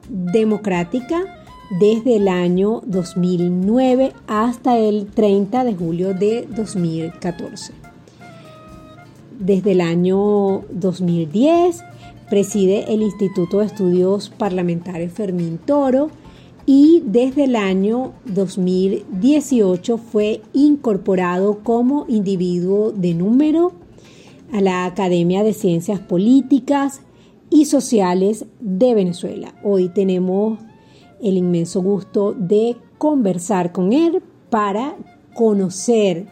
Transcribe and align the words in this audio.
Democrática 0.09 1.23
desde 1.79 2.15
el 2.15 2.27
año 2.27 2.81
2009 2.85 4.13
hasta 4.27 4.77
el 4.77 5.07
30 5.07 5.63
de 5.63 5.75
julio 5.75 6.13
de 6.13 6.47
2014. 6.55 7.73
Desde 9.39 9.71
el 9.73 9.81
año 9.81 10.63
2010 10.71 11.83
preside 12.29 12.91
el 12.93 13.01
Instituto 13.01 13.59
de 13.59 13.67
Estudios 13.67 14.29
Parlamentarios 14.29 15.13
Fermín 15.13 15.59
Toro 15.63 16.09
y 16.65 17.01
desde 17.05 17.45
el 17.45 17.55
año 17.55 18.13
2018 18.25 19.97
fue 19.97 20.41
incorporado 20.53 21.59
como 21.63 22.05
individuo 22.07 22.91
de 22.91 23.13
número 23.13 23.73
a 24.51 24.61
la 24.61 24.85
Academia 24.85 25.43
de 25.43 25.53
Ciencias 25.53 25.99
Políticas, 25.99 27.01
y 27.49 27.65
sociales 27.65 28.45
de 28.59 28.93
Venezuela. 28.93 29.53
Hoy 29.63 29.89
tenemos 29.89 30.59
el 31.21 31.37
inmenso 31.37 31.81
gusto 31.81 32.33
de 32.33 32.77
conversar 32.97 33.71
con 33.71 33.93
él 33.93 34.21
para 34.49 34.95
conocer 35.33 36.27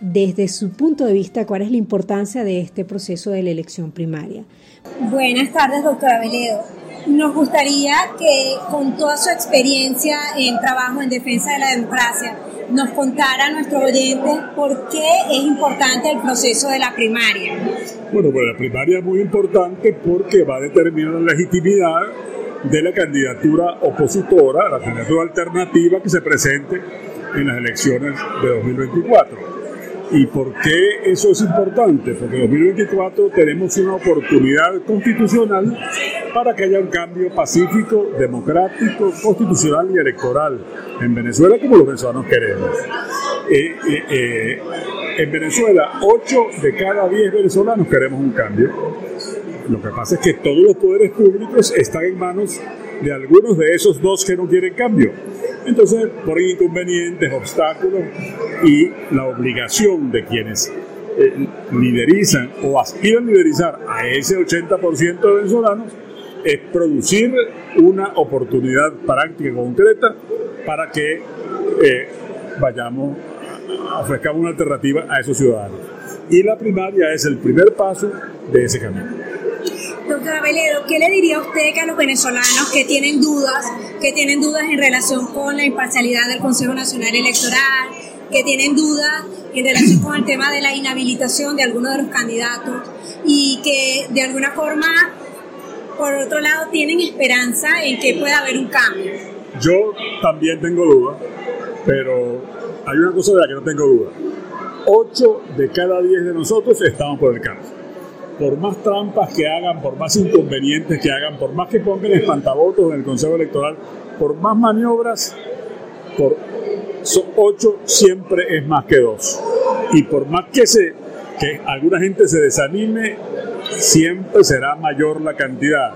desde 0.00 0.48
su 0.48 0.70
punto 0.70 1.04
de 1.04 1.12
vista 1.12 1.46
cuál 1.46 1.62
es 1.62 1.70
la 1.70 1.76
importancia 1.76 2.44
de 2.44 2.60
este 2.60 2.84
proceso 2.84 3.30
de 3.30 3.42
la 3.42 3.50
elección 3.50 3.90
primaria. 3.90 4.44
Buenas 5.10 5.52
tardes, 5.52 5.82
doctora 5.82 6.20
Veledo. 6.20 6.62
Nos 7.06 7.34
gustaría 7.34 7.94
que 8.18 8.54
con 8.70 8.96
toda 8.96 9.16
su 9.16 9.30
experiencia 9.30 10.18
en 10.36 10.58
trabajo 10.60 11.02
en 11.02 11.08
defensa 11.08 11.52
de 11.52 11.58
la 11.58 11.70
democracia 11.70 12.36
nos 12.70 12.90
contara 12.90 13.46
a 13.46 13.50
nuestros 13.50 13.82
oyentes 13.82 14.32
por 14.54 14.88
qué 14.88 15.06
es 15.30 15.42
importante 15.42 16.10
el 16.10 16.20
proceso 16.20 16.68
de 16.68 16.78
la 16.78 16.94
primaria. 16.94 17.54
Bueno, 18.12 18.30
pues 18.30 18.46
la 18.46 18.56
primaria 18.56 18.98
es 18.98 19.04
muy 19.04 19.20
importante 19.20 19.92
porque 19.92 20.44
va 20.44 20.56
a 20.56 20.60
determinar 20.60 21.14
la 21.14 21.32
legitimidad 21.32 22.00
de 22.64 22.82
la 22.82 22.92
candidatura 22.92 23.78
opositora, 23.82 24.68
la 24.68 24.80
candidatura 24.80 25.22
alternativa 25.22 26.02
que 26.02 26.08
se 26.08 26.20
presente 26.20 26.80
en 27.34 27.46
las 27.46 27.58
elecciones 27.58 28.14
de 28.42 28.48
2024. 28.48 29.67
¿Y 30.10 30.26
por 30.26 30.54
qué 30.62 31.10
eso 31.10 31.32
es 31.32 31.40
importante? 31.42 32.14
Porque 32.14 32.36
en 32.36 32.42
2024 32.42 33.30
tenemos 33.34 33.76
una 33.76 33.94
oportunidad 33.94 34.80
constitucional 34.86 35.78
para 36.32 36.54
que 36.54 36.64
haya 36.64 36.78
un 36.80 36.86
cambio 36.86 37.34
pacífico, 37.34 38.12
democrático, 38.18 39.12
constitucional 39.22 39.90
y 39.94 39.98
electoral 39.98 40.58
en 41.00 41.14
Venezuela 41.14 41.56
como 41.60 41.76
los 41.76 41.86
venezolanos 41.86 42.26
queremos. 42.26 42.70
Eh, 43.50 43.76
eh, 43.88 44.04
eh, 44.10 44.62
en 45.18 45.32
Venezuela, 45.32 46.00
8 46.00 46.46
de 46.62 46.74
cada 46.74 47.08
10 47.08 47.32
venezolanos 47.32 47.86
queremos 47.88 48.20
un 48.20 48.30
cambio. 48.30 48.70
Lo 49.68 49.82
que 49.82 49.88
pasa 49.88 50.14
es 50.14 50.20
que 50.20 50.34
todos 50.34 50.58
los 50.58 50.76
poderes 50.76 51.12
públicos 51.12 51.74
están 51.76 52.04
en 52.04 52.18
manos 52.18 52.58
de 53.02 53.12
algunos 53.12 53.58
de 53.58 53.74
esos 53.74 54.00
dos 54.00 54.24
que 54.24 54.36
no 54.36 54.46
quieren 54.46 54.74
cambio. 54.74 55.12
Entonces, 55.68 56.08
por 56.24 56.40
inconvenientes, 56.40 57.30
obstáculos 57.30 58.00
y 58.64 58.90
la 59.10 59.26
obligación 59.26 60.10
de 60.10 60.24
quienes 60.24 60.72
eh, 61.18 61.46
liderizan 61.72 62.50
o 62.62 62.80
aspiran 62.80 63.24
a 63.24 63.30
liderizar 63.32 63.78
a 63.86 64.06
ese 64.06 64.38
80% 64.38 65.20
de 65.20 65.32
venezolanos 65.32 65.92
es 66.42 66.58
producir 66.72 67.34
una 67.76 68.14
oportunidad 68.14 68.94
práctica 69.06 69.52
concreta 69.52 70.14
para 70.64 70.90
que 70.90 71.20
eh, 71.82 72.08
vayamos, 72.58 73.18
ofrezcamos 74.00 74.40
una 74.40 74.50
alternativa 74.50 75.04
a 75.10 75.20
esos 75.20 75.36
ciudadanos. 75.36 75.80
Y 76.30 76.42
la 76.42 76.56
primaria 76.56 77.12
es 77.12 77.26
el 77.26 77.36
primer 77.36 77.74
paso 77.74 78.10
de 78.50 78.64
ese 78.64 78.80
camino. 78.80 79.27
Doctora 80.08 80.40
Veledo, 80.40 80.86
¿qué 80.88 80.98
le 80.98 81.10
diría 81.10 81.38
usted 81.38 81.76
a 81.82 81.84
los 81.84 81.96
venezolanos 81.96 82.70
que 82.72 82.86
tienen 82.86 83.20
dudas, 83.20 83.66
que 84.00 84.12
tienen 84.12 84.40
dudas 84.40 84.62
en 84.70 84.78
relación 84.78 85.26
con 85.34 85.54
la 85.54 85.64
imparcialidad 85.64 86.28
del 86.28 86.38
Consejo 86.40 86.72
Nacional 86.72 87.14
Electoral, 87.14 87.90
que 88.32 88.42
tienen 88.42 88.74
dudas 88.74 89.24
en 89.52 89.64
relación 89.66 90.00
con 90.00 90.16
el 90.16 90.24
tema 90.24 90.50
de 90.50 90.62
la 90.62 90.74
inhabilitación 90.74 91.56
de 91.56 91.64
algunos 91.64 91.94
de 91.94 92.02
los 92.04 92.10
candidatos 92.10 92.88
y 93.26 93.60
que 93.62 94.06
de 94.08 94.22
alguna 94.22 94.52
forma, 94.52 94.86
por 95.98 96.14
otro 96.14 96.40
lado, 96.40 96.70
tienen 96.72 97.00
esperanza 97.00 97.84
en 97.84 98.00
que 98.00 98.14
pueda 98.14 98.38
haber 98.38 98.56
un 98.56 98.68
cambio? 98.68 99.12
Yo 99.60 99.92
también 100.22 100.58
tengo 100.58 100.86
dudas, 100.86 101.18
pero 101.84 102.42
hay 102.86 102.96
una 102.96 103.12
cosa 103.12 103.32
de 103.32 103.40
la 103.40 103.46
que 103.46 103.54
no 103.54 103.62
tengo 103.62 103.86
duda. 103.86 104.10
Ocho 104.86 105.42
de 105.54 105.70
cada 105.70 106.00
diez 106.00 106.24
de 106.24 106.32
nosotros 106.32 106.80
estamos 106.80 107.20
por 107.20 107.34
el 107.34 107.42
cambio 107.42 107.77
por 108.38 108.56
más 108.56 108.76
trampas 108.82 109.34
que 109.34 109.46
hagan, 109.48 109.82
por 109.82 109.96
más 109.96 110.16
inconvenientes 110.16 111.00
que 111.00 111.10
hagan, 111.10 111.38
por 111.38 111.52
más 111.52 111.68
que 111.68 111.80
pongan 111.80 112.12
espantavotos 112.12 112.92
en 112.92 113.00
el 113.00 113.04
Consejo 113.04 113.34
Electoral, 113.34 113.76
por 114.18 114.36
más 114.36 114.56
maniobras, 114.56 115.36
por 116.16 116.36
ocho 117.36 117.78
siempre 117.84 118.56
es 118.56 118.66
más 118.66 118.84
que 118.84 119.00
dos. 119.00 119.40
Y 119.92 120.04
por 120.04 120.26
más 120.26 120.46
que, 120.52 120.66
se, 120.66 120.94
que 121.40 121.60
alguna 121.66 121.98
gente 121.98 122.28
se 122.28 122.40
desanime, 122.40 123.16
siempre 123.70 124.44
será 124.44 124.76
mayor 124.76 125.20
la 125.20 125.34
cantidad. 125.34 125.94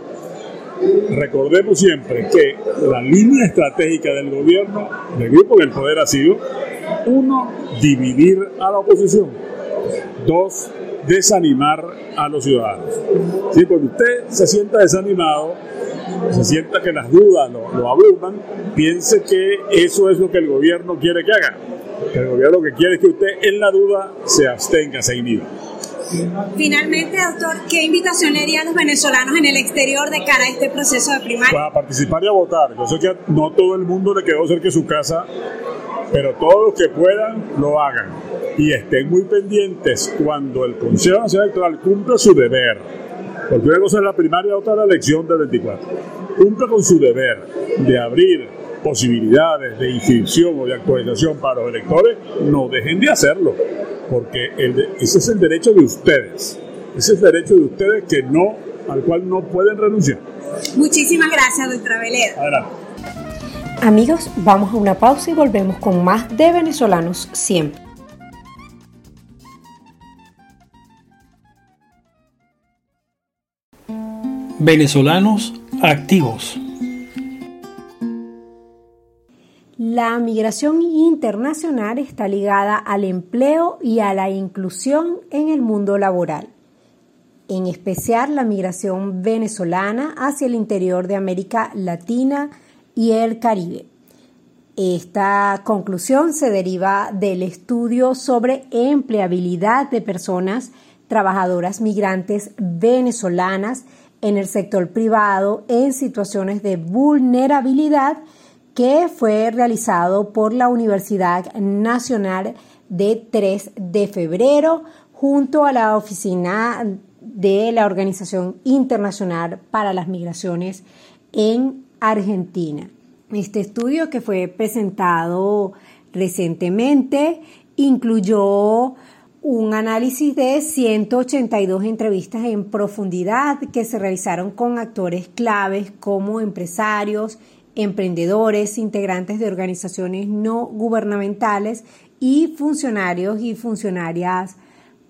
Recordemos 1.11 1.79
siempre 1.79 2.29
que 2.29 2.57
la 2.89 3.01
línea 3.01 3.47
estratégica 3.47 4.11
del 4.15 4.31
gobierno, 4.31 4.89
del 5.17 5.31
grupo 5.31 5.61
en 5.61 5.69
el 5.69 5.75
poder 5.75 5.99
ha 6.01 6.07
sido, 6.07 6.39
uno, 7.07 7.53
dividir 7.81 8.39
a 8.59 8.71
la 8.71 8.79
oposición. 8.79 9.31
Dos, 10.27 10.71
desanimar 11.07 11.85
a 12.17 12.29
los 12.29 12.45
ciudadanos. 12.45 12.95
Si 13.53 13.65
cuando 13.67 13.87
usted 13.87 14.29
se 14.29 14.47
sienta 14.47 14.79
desanimado, 14.79 15.55
se 16.31 16.45
sienta 16.45 16.81
que 16.81 16.93
las 16.93 17.11
dudas 17.11 17.51
lo, 17.51 17.89
abruman, 17.89 18.41
piense 18.75 19.23
que 19.23 19.59
eso 19.71 20.11
es 20.11 20.19
lo 20.19 20.31
que 20.31 20.39
el 20.39 20.49
gobierno 20.49 20.99
quiere 20.99 21.25
que 21.25 21.33
haga. 21.33 21.57
Que 22.13 22.19
el 22.19 22.29
gobierno 22.29 22.59
lo 22.59 22.63
que 22.63 22.73
quiere 22.73 22.95
es 22.95 23.01
que 23.01 23.09
usted 23.09 23.29
en 23.43 23.61
la 23.61 23.71
duda 23.71 24.13
se 24.25 24.49
abstenga, 24.49 25.03
se 25.03 25.17
inhiba. 25.17 25.45
Finalmente, 26.57 27.17
doctor, 27.17 27.57
¿qué 27.71 27.85
invitación 27.85 28.35
le 28.35 28.41
haría 28.41 28.61
a 28.61 28.65
los 28.65 28.75
venezolanos 28.75 29.37
en 29.37 29.47
el 29.47 29.57
exterior 29.57 30.11
de 30.11 30.19
cara 30.25 30.45
a 30.45 30.49
este 30.49 30.69
proceso 30.69 31.13
de 31.13 31.21
primaria? 31.21 31.53
Para 31.53 31.73
participar 31.73 32.23
y 32.23 32.29
a 32.29 32.33
votar. 32.33 32.75
Yo 32.77 32.87
sé 32.87 32.99
que 32.99 33.17
no 33.29 33.53
todo 33.53 33.75
el 33.75 33.83
mundo 33.83 34.15
le 34.15 34.23
quedó 34.23 34.47
cerca 34.47 34.65
de 34.65 34.71
su 34.71 34.85
casa, 34.85 35.25
pero 36.13 36.35
todos 36.35 36.67
los 36.67 36.75
que 36.75 36.89
puedan 36.91 37.43
lo 37.59 37.81
hagan 37.81 38.11
y 38.59 38.73
estén 38.73 39.09
muy 39.09 39.23
pendientes 39.23 40.15
cuando 40.23 40.65
el 40.65 40.77
Consejo 40.77 41.21
Nacional 41.21 41.49
Electoral 41.49 41.81
cumpla 41.81 42.19
su 42.19 42.35
deber, 42.35 42.79
porque 43.49 43.69
una 43.69 43.81
cosa 43.81 43.99
es 43.99 44.05
la 44.05 44.13
primaria, 44.13 44.57
otra 44.57 44.77
la 44.77 44.85
elección 44.85 45.27
del 45.27 45.39
24, 45.39 45.89
cumpla 46.37 46.69
con 46.69 46.83
su 46.83 46.99
deber 46.99 47.39
de 47.79 47.99
abrir 47.99 48.49
posibilidades 48.85 49.79
de 49.79 49.91
inscripción 49.91 50.59
o 50.59 50.67
de 50.67 50.75
actualización 50.75 51.39
para 51.39 51.63
los 51.63 51.71
electores, 51.71 52.19
no 52.43 52.69
dejen 52.69 53.01
de 53.01 53.11
hacerlo, 53.11 53.55
porque 54.11 54.51
ese 55.01 55.19
es 55.19 55.29
el 55.29 55.41
derecho 55.41 55.73
de 55.73 55.81
ustedes, 55.81 56.59
ese 56.97 57.15
es 57.15 57.23
el 57.23 57.33
derecho 57.33 57.55
de 57.55 57.63
ustedes 57.63 58.05
que 58.05 58.23
no, 58.23 58.57
al 58.89 59.01
cual 59.03 59.27
no 59.27 59.41
pueden 59.43 59.79
renunciar. 59.79 60.19
Muchísimas 60.77 61.31
gracias, 61.31 61.71
doctora 61.71 61.99
Veleda. 62.01 62.35
Adelante. 62.37 62.82
Amigos, 63.85 64.31
vamos 64.37 64.73
a 64.73 64.77
una 64.77 64.95
pausa 64.95 65.33
y 65.33 65.35
volvemos 65.35 65.77
con 65.79 66.05
más 66.05 66.29
de 66.37 66.53
venezolanos 66.53 67.29
siempre. 67.33 67.83
Venezolanos 74.61 75.53
activos. 75.83 76.61
La 79.77 80.17
migración 80.21 80.81
internacional 80.81 81.99
está 81.99 82.29
ligada 82.29 82.77
al 82.77 83.03
empleo 83.03 83.79
y 83.83 83.99
a 83.99 84.15
la 84.15 84.31
inclusión 84.31 85.23
en 85.33 85.49
el 85.49 85.61
mundo 85.61 85.99
laboral, 85.99 86.51
en 87.49 87.67
especial 87.67 88.37
la 88.37 88.45
migración 88.45 89.23
venezolana 89.23 90.15
hacia 90.17 90.47
el 90.47 90.55
interior 90.55 91.09
de 91.09 91.17
América 91.17 91.73
Latina 91.75 92.51
y 92.95 93.13
el 93.13 93.39
Caribe. 93.39 93.87
Esta 94.77 95.61
conclusión 95.65 96.33
se 96.33 96.51
deriva 96.51 97.11
del 97.13 97.43
estudio 97.43 98.15
sobre 98.15 98.65
empleabilidad 98.71 99.91
de 99.91 100.01
personas 100.01 100.73
trabajadoras 101.09 101.83
migrantes 101.83 102.53
venezolanas 102.57 103.85
en 104.23 104.39
el 104.39 104.47
sector 104.47 104.91
privado 104.91 105.65
en 105.69 105.93
situaciones 105.93 106.63
de 106.63 106.77
vulnerabilidad 106.77 108.19
que 108.75 109.11
fue 109.15 109.51
realizado 109.51 110.33
por 110.33 110.55
la 110.55 110.69
Universidad 110.69 111.53
Nacional 111.55 112.55
de 112.89 113.29
3 113.31 113.73
de 113.77 114.09
febrero 114.09 114.85
junto 115.13 115.67
a 115.67 115.73
la 115.73 115.97
oficina 115.97 116.83
de 117.21 117.73
la 117.73 117.85
Organización 117.85 118.57
Internacional 118.65 119.61
para 119.71 119.93
las 119.93 120.09
Migraciones 120.09 120.83
en 121.33 121.85
Argentina. 122.03 122.91
Este 123.31 123.61
estudio 123.61 124.11
que 124.11 124.21
fue 124.21 124.49
presentado 124.49 125.73
recientemente 126.13 127.41
incluyó 127.77 128.97
un 129.41 129.73
análisis 129.73 130.35
de 130.35 130.61
182 130.61 131.85
entrevistas 131.85 132.45
en 132.45 132.65
profundidad 132.65 133.61
que 133.73 133.85
se 133.85 134.01
realizaron 134.01 134.51
con 134.51 134.81
actores 134.81 135.29
claves 135.29 135.93
como 136.01 136.41
empresarios, 136.41 137.39
emprendedores, 137.77 138.79
integrantes 138.79 139.39
de 139.39 139.47
organizaciones 139.47 140.27
no 140.27 140.67
gubernamentales 140.67 141.85
y 142.19 142.57
funcionarios 142.59 143.41
y 143.41 143.55
funcionarias 143.55 144.57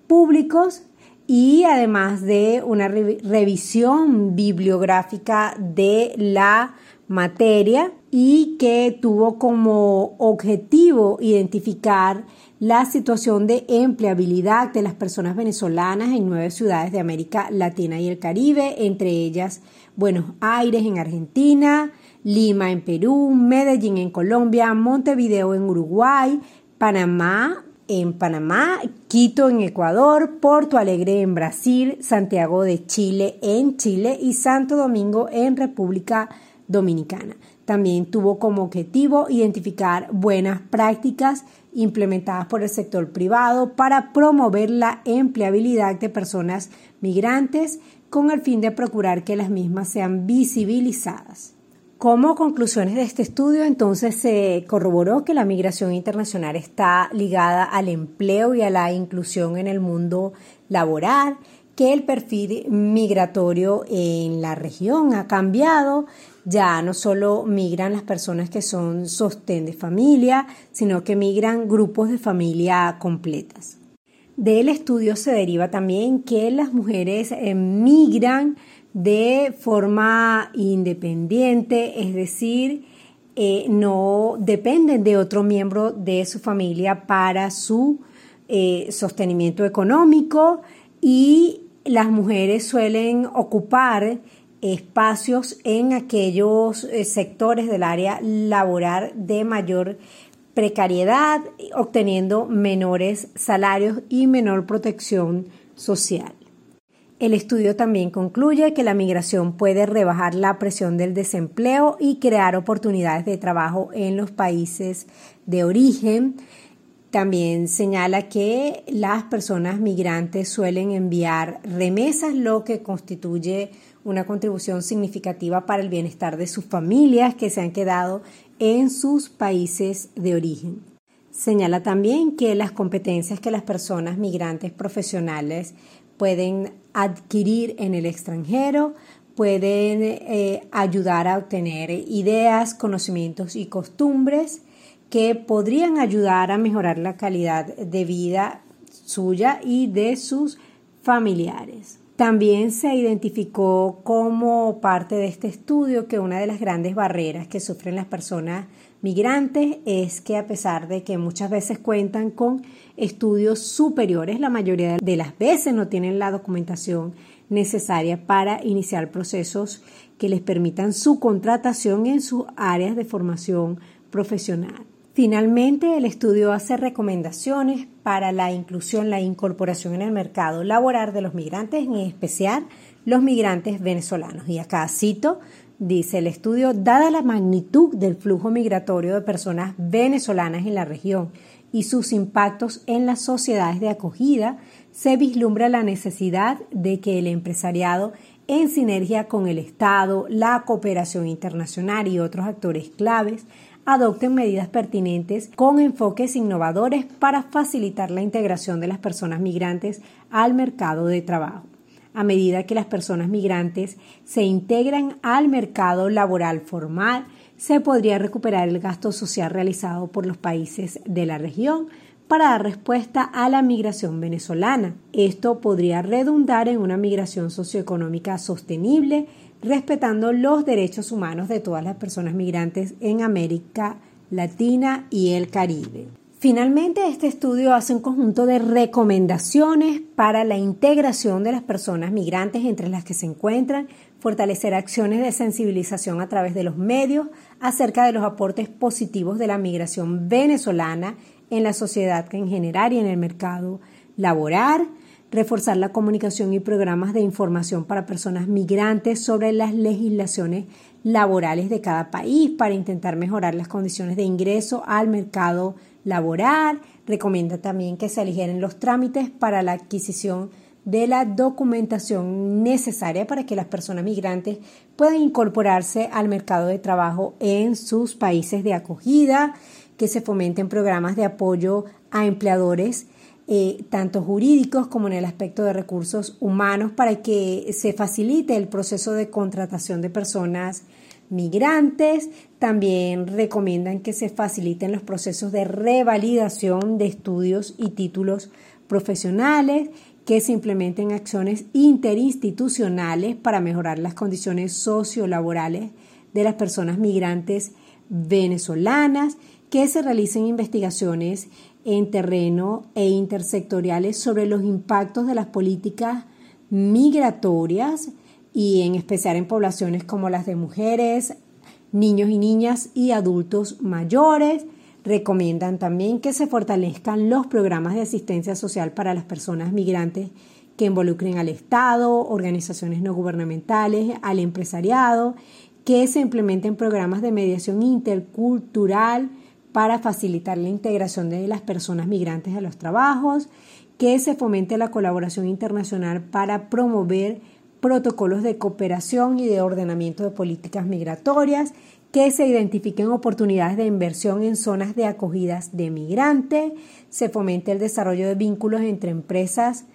públicos 0.07 0.83
y 1.27 1.65
además 1.65 2.23
de 2.23 2.63
una 2.65 2.89
revisión 2.89 4.35
bibliográfica 4.35 5.55
de 5.59 6.15
la 6.17 6.75
materia 7.09 7.93
y 8.11 8.57
que 8.59 8.99
tuvo 9.01 9.39
como 9.39 10.17
objetivo 10.19 11.19
identificar 11.21 12.25
la 12.59 12.85
situación 12.85 13.47
de 13.47 13.65
empleabilidad 13.69 14.73
de 14.73 14.83
las 14.83 14.95
personas 14.95 15.37
venezolanas 15.37 16.11
en 16.11 16.29
nueve 16.29 16.51
ciudades 16.51 16.93
de 16.93 17.01
América 17.01 17.49
Latina 17.51 18.01
y 18.01 18.09
el 18.09 18.19
Caribe, 18.19 18.87
entre 18.87 19.11
ellas 19.11 19.63
Buenos 19.97 20.27
Aires 20.41 20.85
en 20.85 20.99
Argentina, 20.99 21.93
Lima 22.25 22.71
en 22.71 22.83
Perú, 22.83 23.31
Medellín 23.35 23.99
en 23.99 24.11
Colombia, 24.11 24.73
Montevideo 24.75 25.55
en 25.55 25.63
Uruguay, 25.63 26.41
Panamá 26.79 27.65
en 27.89 28.13
Panamá, 28.15 28.81
Quito 29.09 29.49
en 29.49 29.61
Ecuador, 29.61 30.39
Porto 30.41 30.79
Alegre 30.79 31.21
en 31.21 31.35
Brasil, 31.35 31.99
Santiago 32.01 32.63
de 32.63 32.87
Chile 32.87 33.39
en 33.43 33.77
Chile 33.77 34.19
y 34.21 34.33
Santo 34.35 34.77
Domingo 34.77 35.29
en 35.31 35.57
República 35.57 36.29
Dominicana. 36.69 37.37
También 37.65 38.07
tuvo 38.07 38.39
como 38.39 38.63
objetivo 38.63 39.27
identificar 39.29 40.09
buenas 40.13 40.61
prácticas 40.61 41.45
implementadas 41.73 42.47
por 42.47 42.63
el 42.63 42.69
sector 42.69 43.13
privado 43.13 43.75
para 43.75 44.13
promover 44.13 44.71
la 44.71 45.01
empleabilidad 45.05 45.99
de 45.99 46.09
personas 46.09 46.71
migrantes 47.01 47.81
con 48.11 48.31
el 48.31 48.41
fin 48.41 48.61
de 48.61 48.73
procurar 48.73 49.25
que 49.25 49.37
las 49.37 49.49
mismas 49.49 49.89
sean 49.89 50.27
visibilizadas. 50.27 51.55
Como 52.03 52.35
conclusiones 52.35 52.97
de 52.97 53.03
este 53.03 53.23
estudio, 53.23 53.63
entonces 53.63 54.17
se 54.17 54.65
corroboró 54.67 55.25
que 55.25 55.35
la 55.35 55.45
migración 55.45 55.93
internacional 55.93 56.57
está 56.57 57.09
ligada 57.13 57.63
al 57.63 57.89
empleo 57.89 58.57
y 58.57 58.63
a 58.63 58.71
la 58.71 58.93
inclusión 58.93 59.57
en 59.57 59.69
el 59.69 59.79
mundo 59.79 60.33
laboral, 60.69 61.37
que 61.77 61.93
el 61.93 62.03
perfil 62.03 62.67
migratorio 62.69 63.85
en 63.89 64.43
la 64.43 64.57
región 64.57 65.15
ha 65.15 65.29
cambiado. 65.29 66.07
Ya 66.45 66.83
no 66.83 66.93
solo 66.93 67.45
migran 67.45 67.93
las 67.93 68.03
personas 68.03 68.51
que 68.51 68.63
son 68.63 69.09
sostén 69.09 69.65
de 69.65 69.73
familia, 69.73 70.49
sino 70.73 71.05
que 71.05 71.15
migran 71.15 71.69
grupos 71.69 72.09
de 72.09 72.19
familia 72.19 72.97
completas. 72.99 73.79
Del 74.37 74.71
estudio 74.71 75.15
se 75.15 75.31
deriva 75.31 75.71
también 75.71 76.25
que 76.25 76.51
las 76.51 76.73
mujeres 76.73 77.31
eh, 77.31 77.55
migran 77.55 78.57
de 78.95 79.55
forma 79.59 80.51
independiente, 80.55 82.01
es 82.01 82.15
decir, 82.15 82.85
eh, 83.35 83.67
no 83.69 84.37
dependen 84.39 85.05
de 85.05 85.17
otro 85.17 85.43
miembro 85.43 85.91
de 85.91 86.27
su 86.27 86.39
familia 86.39 87.07
para 87.07 87.51
su 87.51 88.01
eh, 88.49 88.89
sostenimiento 88.91 89.65
económico 89.65 90.61
y 91.01 91.63
las 91.85 92.11
mujeres 92.11 92.67
suelen 92.67 93.25
ocupar 93.25 94.19
espacios 94.61 95.59
en 95.65 95.95
aquellos 95.95 96.85
eh, 96.85 97.05
sectores 97.05 97.69
del 97.69 97.83
área 97.83 98.21
laboral 98.21 99.13
de 99.15 99.45
mayor 99.45 99.99
precariedad, 100.53 101.41
obteniendo 101.75 102.45
menores 102.45 103.29
salarios 103.35 104.01
y 104.11 104.27
menor 104.27 104.67
protección 104.67 105.47
social. 105.75 106.35
El 107.23 107.35
estudio 107.35 107.77
también 107.77 108.11
concluye 108.11 108.75
que 108.75 108.83
la 108.83 108.95
migración 108.95 109.57
puede 109.57 109.87
rebajar 109.87 110.35
la 110.35 110.59
presión 110.59 110.97
del 110.97 111.15
desempleo 111.15 111.97
y 112.01 112.17
crear 112.17 112.57
oportunidades 112.57 113.25
de 113.25 113.39
trabajo 113.39 113.91
en 113.95 114.17
los 114.17 114.33
países 114.33 115.07
de 115.47 115.63
origen. 115.63 116.35
También 117.13 117.69
señala 117.69 118.29
que 118.29 118.83
las 118.89 119.23
personas 119.23 119.79
migrantes 119.79 120.49
suelen 120.49 120.91
enviar 120.91 121.61
remesas, 121.63 122.35
lo 122.35 122.65
que 122.65 122.83
constituye 122.83 123.71
una 124.03 124.27
contribución 124.27 124.83
significativa 124.83 125.65
para 125.65 125.85
el 125.85 125.91
bienestar 125.91 126.37
de 126.37 126.49
sus 126.49 126.65
familias 126.65 127.37
que 127.37 127.51
se 127.51 127.61
han 127.61 127.71
quedado 127.71 128.23
en 128.59 128.91
sus 128.91 129.29
países 129.29 130.09
de 130.17 130.35
origen. 130.35 130.81
Señala 131.31 131.85
también 131.85 132.35
que 132.35 132.57
las 132.57 132.73
competencias 132.73 133.39
que 133.39 133.53
las 133.53 133.63
personas 133.63 134.19
migrantes 134.19 134.73
profesionales 134.73 135.75
pueden 136.17 136.82
adquirir 136.95 137.75
en 137.79 137.95
el 137.95 138.07
extranjero, 138.07 138.95
pueden 139.35 140.03
eh, 140.03 140.69
ayudar 140.73 141.27
a 141.29 141.39
obtener 141.39 141.91
ideas, 141.91 142.75
conocimientos 142.75 143.57
y 143.57 143.67
costumbres 143.67 144.63
que 145.11 145.35
podrían 145.35 145.99
ayudar 145.99 146.51
a 146.51 146.59
mejorar 146.59 146.99
la 146.99 147.17
calidad 147.17 147.67
de 147.77 148.05
vida 148.05 148.63
suya 148.91 149.61
y 149.63 149.87
de 149.89 150.17
sus 150.17 150.59
familiares. 151.03 151.99
También 152.17 152.71
se 152.71 152.95
identificó 152.95 154.01
como 154.05 154.81
parte 154.81 155.17
de 155.17 155.27
este 155.27 155.49
estudio 155.49 156.07
que 156.07 156.19
una 156.19 156.39
de 156.39 156.47
las 156.47 156.61
grandes 156.61 156.95
barreras 156.95 157.49
que 157.49 157.59
sufren 157.59 157.97
las 157.97 158.07
personas 158.07 158.67
migrantes 159.01 159.79
es 159.87 160.21
que 160.21 160.37
a 160.37 160.47
pesar 160.47 160.89
de 160.89 161.03
que 161.03 161.19
muchas 161.19 161.51
veces 161.51 161.79
cuentan 161.79 162.31
con 162.31 162.63
estudios 162.97 163.61
superiores, 163.61 164.41
la 164.41 164.51
mayoría 164.51 164.97
de 164.97 165.17
las 165.17 165.39
veces 165.39 165.75
no 165.75 165.89
tienen 165.89 166.19
la 166.19 166.31
documentación 166.31 167.15
necesaria 167.49 168.27
para 168.27 168.65
iniciar 168.65 169.11
procesos 169.11 169.83
que 170.19 170.29
les 170.29 170.41
permitan 170.41 170.93
su 170.93 171.21
contratación 171.21 172.07
en 172.07 172.21
sus 172.21 172.45
áreas 172.57 172.97
de 172.97 173.05
formación 173.05 173.81
profesional. 174.11 174.87
Finalmente, 175.15 175.99
el 175.99 176.07
estudio 176.07 176.53
hace 176.53 176.79
recomendaciones 176.79 177.87
para 178.03 178.33
la 178.33 178.51
inclusión, 178.51 179.11
la 179.11 179.21
incorporación 179.21 179.95
en 179.95 180.01
el 180.01 180.11
mercado 180.11 180.65
laboral 180.65 181.13
de 181.13 181.21
los 181.21 181.35
migrantes, 181.35 181.85
en 181.85 181.97
especial 181.97 182.67
los 183.05 183.23
migrantes 183.23 183.83
venezolanos. 183.83 184.49
Y 184.49 184.59
acá 184.59 184.89
cito, 184.89 185.41
dice 185.79 186.19
el 186.19 186.27
estudio, 186.27 186.73
dada 186.73 187.11
la 187.11 187.21
magnitud 187.21 187.95
del 187.95 188.17
flujo 188.17 188.51
migratorio 188.51 189.15
de 189.15 189.21
personas 189.21 189.75
venezolanas 189.77 190.67
en 190.67 190.77
la 190.77 190.87
región 190.87 191.31
y 191.73 191.85
sus 191.85 192.13
impactos 192.13 192.83
en 192.87 193.07
las 193.07 193.23
sociedades 193.23 193.81
de 193.81 193.89
acogida, 193.89 194.59
se 194.93 195.17
vislumbra 195.17 195.69
la 195.69 195.83
necesidad 195.83 196.59
de 196.71 197.01
que 197.01 197.19
el 197.19 197.27
empresariado, 197.27 198.13
en 198.47 198.69
sinergia 198.69 199.27
con 199.27 199.49
el 199.49 199.59
Estado, 199.59 200.27
la 200.29 200.63
cooperación 200.67 201.27
internacional 201.27 202.07
y 202.09 202.19
otros 202.19 202.47
actores 202.47 202.91
claves, 202.91 203.47
adopten 203.85 204.35
medidas 204.35 204.69
pertinentes 204.69 205.51
con 205.57 205.81
enfoques 205.81 206.37
innovadores 206.37 207.05
para 207.05 207.43
facilitar 207.43 208.11
la 208.11 208.23
integración 208.23 208.81
de 208.81 208.87
las 208.87 208.99
personas 208.99 209.41
migrantes 209.41 210.03
al 210.31 210.55
mercado 210.55 211.07
de 211.07 211.23
trabajo. 211.23 211.65
A 212.15 212.25
medida 212.25 212.65
que 212.65 212.75
las 212.75 212.85
personas 212.85 213.29
migrantes 213.29 213.97
se 214.25 214.43
integran 214.43 215.17
al 215.23 215.49
mercado 215.49 216.11
laboral 216.11 216.61
formal, 216.61 217.27
se 217.63 217.79
podría 217.79 218.19
recuperar 218.19 218.69
el 218.69 218.81
gasto 218.81 219.13
social 219.13 219.49
realizado 219.49 220.09
por 220.09 220.27
los 220.27 220.37
países 220.37 220.99
de 221.05 221.27
la 221.27 221.39
región 221.39 221.87
para 222.27 222.47
dar 222.47 222.65
respuesta 222.65 223.23
a 223.23 223.49
la 223.49 223.63
migración 223.63 224.21
venezolana. 224.21 224.97
Esto 225.13 225.61
podría 225.61 226.03
redundar 226.03 226.67
en 226.69 226.79
una 226.79 226.97
migración 226.97 227.53
socioeconómica 227.53 228.37
sostenible 228.39 229.29
respetando 229.63 230.33
los 230.33 230.65
derechos 230.65 231.13
humanos 231.13 231.47
de 231.47 231.61
todas 231.61 231.85
las 231.85 231.95
personas 231.99 232.35
migrantes 232.35 232.95
en 232.99 233.23
América 233.23 233.99
Latina 234.33 235.07
y 235.09 235.35
el 235.35 235.49
Caribe. 235.49 236.09
Finalmente, 236.43 237.07
este 237.07 237.29
estudio 237.29 237.73
hace 237.73 237.95
un 237.95 238.03
conjunto 238.03 238.47
de 238.47 238.59
recomendaciones 238.59 240.01
para 240.17 240.43
la 240.43 240.57
integración 240.57 241.45
de 241.45 241.53
las 241.53 241.63
personas 241.63 242.11
migrantes 242.11 242.65
entre 242.65 242.89
las 242.89 243.05
que 243.05 243.15
se 243.15 243.27
encuentran, 243.27 243.87
fortalecer 244.23 244.73
acciones 244.73 245.21
de 245.21 245.33
sensibilización 245.33 246.21
a 246.21 246.29
través 246.29 246.55
de 246.55 246.63
los 246.63 246.77
medios 246.77 247.27
acerca 247.59 248.07
de 248.07 248.13
los 248.13 248.23
aportes 248.23 248.69
positivos 248.69 249.37
de 249.37 249.49
la 249.49 249.59
migración 249.59 250.29
venezolana 250.29 251.17
en 251.51 251.65
la 251.65 251.73
sociedad 251.73 252.33
en 252.33 252.49
general 252.49 252.93
y 252.93 253.01
en 253.01 253.07
el 253.07 253.17
mercado 253.17 253.81
laboral, 254.17 254.87
reforzar 255.33 255.77
la 255.77 255.89
comunicación 255.89 256.53
y 256.53 256.61
programas 256.61 257.15
de 257.15 257.21
información 257.21 257.85
para 257.85 258.07
personas 258.07 258.47
migrantes 258.47 259.25
sobre 259.25 259.53
las 259.53 259.75
legislaciones 259.75 260.67
laborales 261.03 261.69
de 261.69 261.81
cada 261.81 262.13
país 262.13 262.53
para 262.57 262.75
intentar 262.75 263.17
mejorar 263.17 263.57
las 263.57 263.67
condiciones 263.67 264.15
de 264.15 264.23
ingreso 264.23 264.85
al 264.87 265.09
mercado 265.09 265.75
laboral. 266.05 266.81
Recomienda 267.09 267.59
también 267.59 267.97
que 267.97 268.09
se 268.09 268.21
aligeren 268.21 268.61
los 268.61 268.79
trámites 268.79 269.31
para 269.31 269.63
la 269.63 269.73
adquisición 269.73 270.51
de 270.51 270.62
la 270.85 271.25
documentación 271.25 272.63
necesaria 272.63 273.27
para 273.27 273.47
que 273.47 273.57
las 273.57 273.67
personas 273.67 274.05
migrantes 274.05 274.59
puedan 274.97 275.17
incorporarse 275.17 276.09
al 276.13 276.29
mercado 276.29 276.67
de 276.67 276.79
trabajo 276.79 277.35
en 277.41 277.77
sus 277.77 278.15
países 278.15 278.65
de 278.65 278.75
acogida, 278.75 279.55
que 279.97 280.09
se 280.09 280.21
fomenten 280.21 280.69
programas 280.69 281.15
de 281.17 281.25
apoyo 281.25 281.85
a 282.11 282.27
empleadores 282.27 283.07
eh, 283.49 283.85
tanto 283.91 284.23
jurídicos 284.23 284.87
como 284.87 285.09
en 285.09 285.15
el 285.15 285.25
aspecto 285.25 285.65
de 285.65 285.73
recursos 285.73 286.37
humanos, 286.41 286.93
para 286.93 287.23
que 287.23 287.71
se 287.73 287.93
facilite 287.93 288.57
el 288.57 288.69
proceso 288.69 289.13
de 289.13 289.31
contratación 289.31 290.01
de 290.01 290.11
personas 290.11 290.85
migrantes. 291.29 292.31
También 292.59 293.27
recomiendan 293.27 294.01
que 294.01 294.13
se 294.13 294.29
faciliten 294.29 294.93
los 294.93 295.03
procesos 295.03 295.51
de 295.51 295.65
revalidación 295.65 296.99
de 296.99 297.07
estudios 297.07 297.75
y 297.79 297.91
títulos 297.91 298.51
profesionales, 298.87 299.91
que 300.25 300.41
se 300.41 300.53
implementen 300.53 301.13
acciones 301.13 301.65
interinstitucionales 301.73 303.37
para 303.37 303.61
mejorar 303.61 303.99
las 303.99 304.15
condiciones 304.15 304.73
sociolaborales 304.73 305.91
de 306.33 306.45
las 306.45 306.55
personas 306.55 306.99
migrantes 306.99 307.73
venezolanas, 308.09 309.37
que 309.71 309.89
se 309.89 310.03
realicen 310.03 310.47
investigaciones 310.47 311.49
en 311.85 312.11
terreno 312.11 312.85
e 312.95 313.09
intersectoriales 313.09 314.19
sobre 314.19 314.47
los 314.47 314.63
impactos 314.63 315.27
de 315.27 315.35
las 315.35 315.47
políticas 315.47 316.25
migratorias 316.71 318.11
y 318.53 318.83
en 318.83 318.95
especial 318.95 319.37
en 319.37 319.49
poblaciones 319.49 320.05
como 320.05 320.31
las 320.31 320.47
de 320.47 320.57
mujeres, 320.57 321.37
niños 321.91 322.31
y 322.31 322.39
niñas 322.39 322.91
y 322.95 323.13
adultos 323.13 323.81
mayores. 323.81 324.65
Recomiendan 325.05 325.79
también 325.79 326.21
que 326.21 326.33
se 326.33 326.47
fortalezcan 326.47 327.29
los 327.29 327.47
programas 327.47 327.95
de 327.95 328.03
asistencia 328.03 328.55
social 328.55 328.93
para 328.93 329.15
las 329.15 329.25
personas 329.25 329.73
migrantes 329.73 330.31
que 330.77 330.85
involucren 330.85 331.39
al 331.39 331.49
Estado, 331.49 332.27
organizaciones 332.29 333.03
no 333.03 333.13
gubernamentales, 333.13 334.17
al 334.23 334.39
empresariado, 334.39 335.35
que 335.85 336.07
se 336.07 336.21
implementen 336.21 336.77
programas 336.77 337.23
de 337.23 337.33
mediación 337.33 337.83
intercultural 337.83 339.31
para 339.73 339.99
facilitar 339.99 340.59
la 340.59 340.69
integración 340.69 341.31
de 341.31 341.49
las 341.49 341.61
personas 341.63 342.07
migrantes 342.07 342.55
a 342.57 342.61
los 342.61 342.77
trabajos, 342.77 343.49
que 343.99 344.19
se 344.19 344.35
fomente 344.35 344.79
la 344.79 344.91
colaboración 344.91 345.49
internacional 345.49 346.23
para 346.23 346.69
promover 346.69 347.41
protocolos 347.81 348.43
de 348.43 348.59
cooperación 348.59 349.41
y 349.41 349.47
de 349.47 349.61
ordenamiento 349.61 350.23
de 350.23 350.31
políticas 350.31 350.87
migratorias, 350.87 351.73
que 352.13 352.31
se 352.31 352.47
identifiquen 352.47 353.09
oportunidades 353.09 353.79
de 353.79 353.87
inversión 353.87 354.43
en 354.43 354.55
zonas 354.55 354.95
de 354.95 355.07
acogidas 355.07 355.75
de 355.77 355.91
migrantes, 355.91 356.73
se 357.09 357.31
fomente 357.31 357.73
el 357.73 357.79
desarrollo 357.79 358.29
de 358.29 358.35
vínculos 358.35 358.83
entre 358.83 359.11
empresas, 359.11 359.87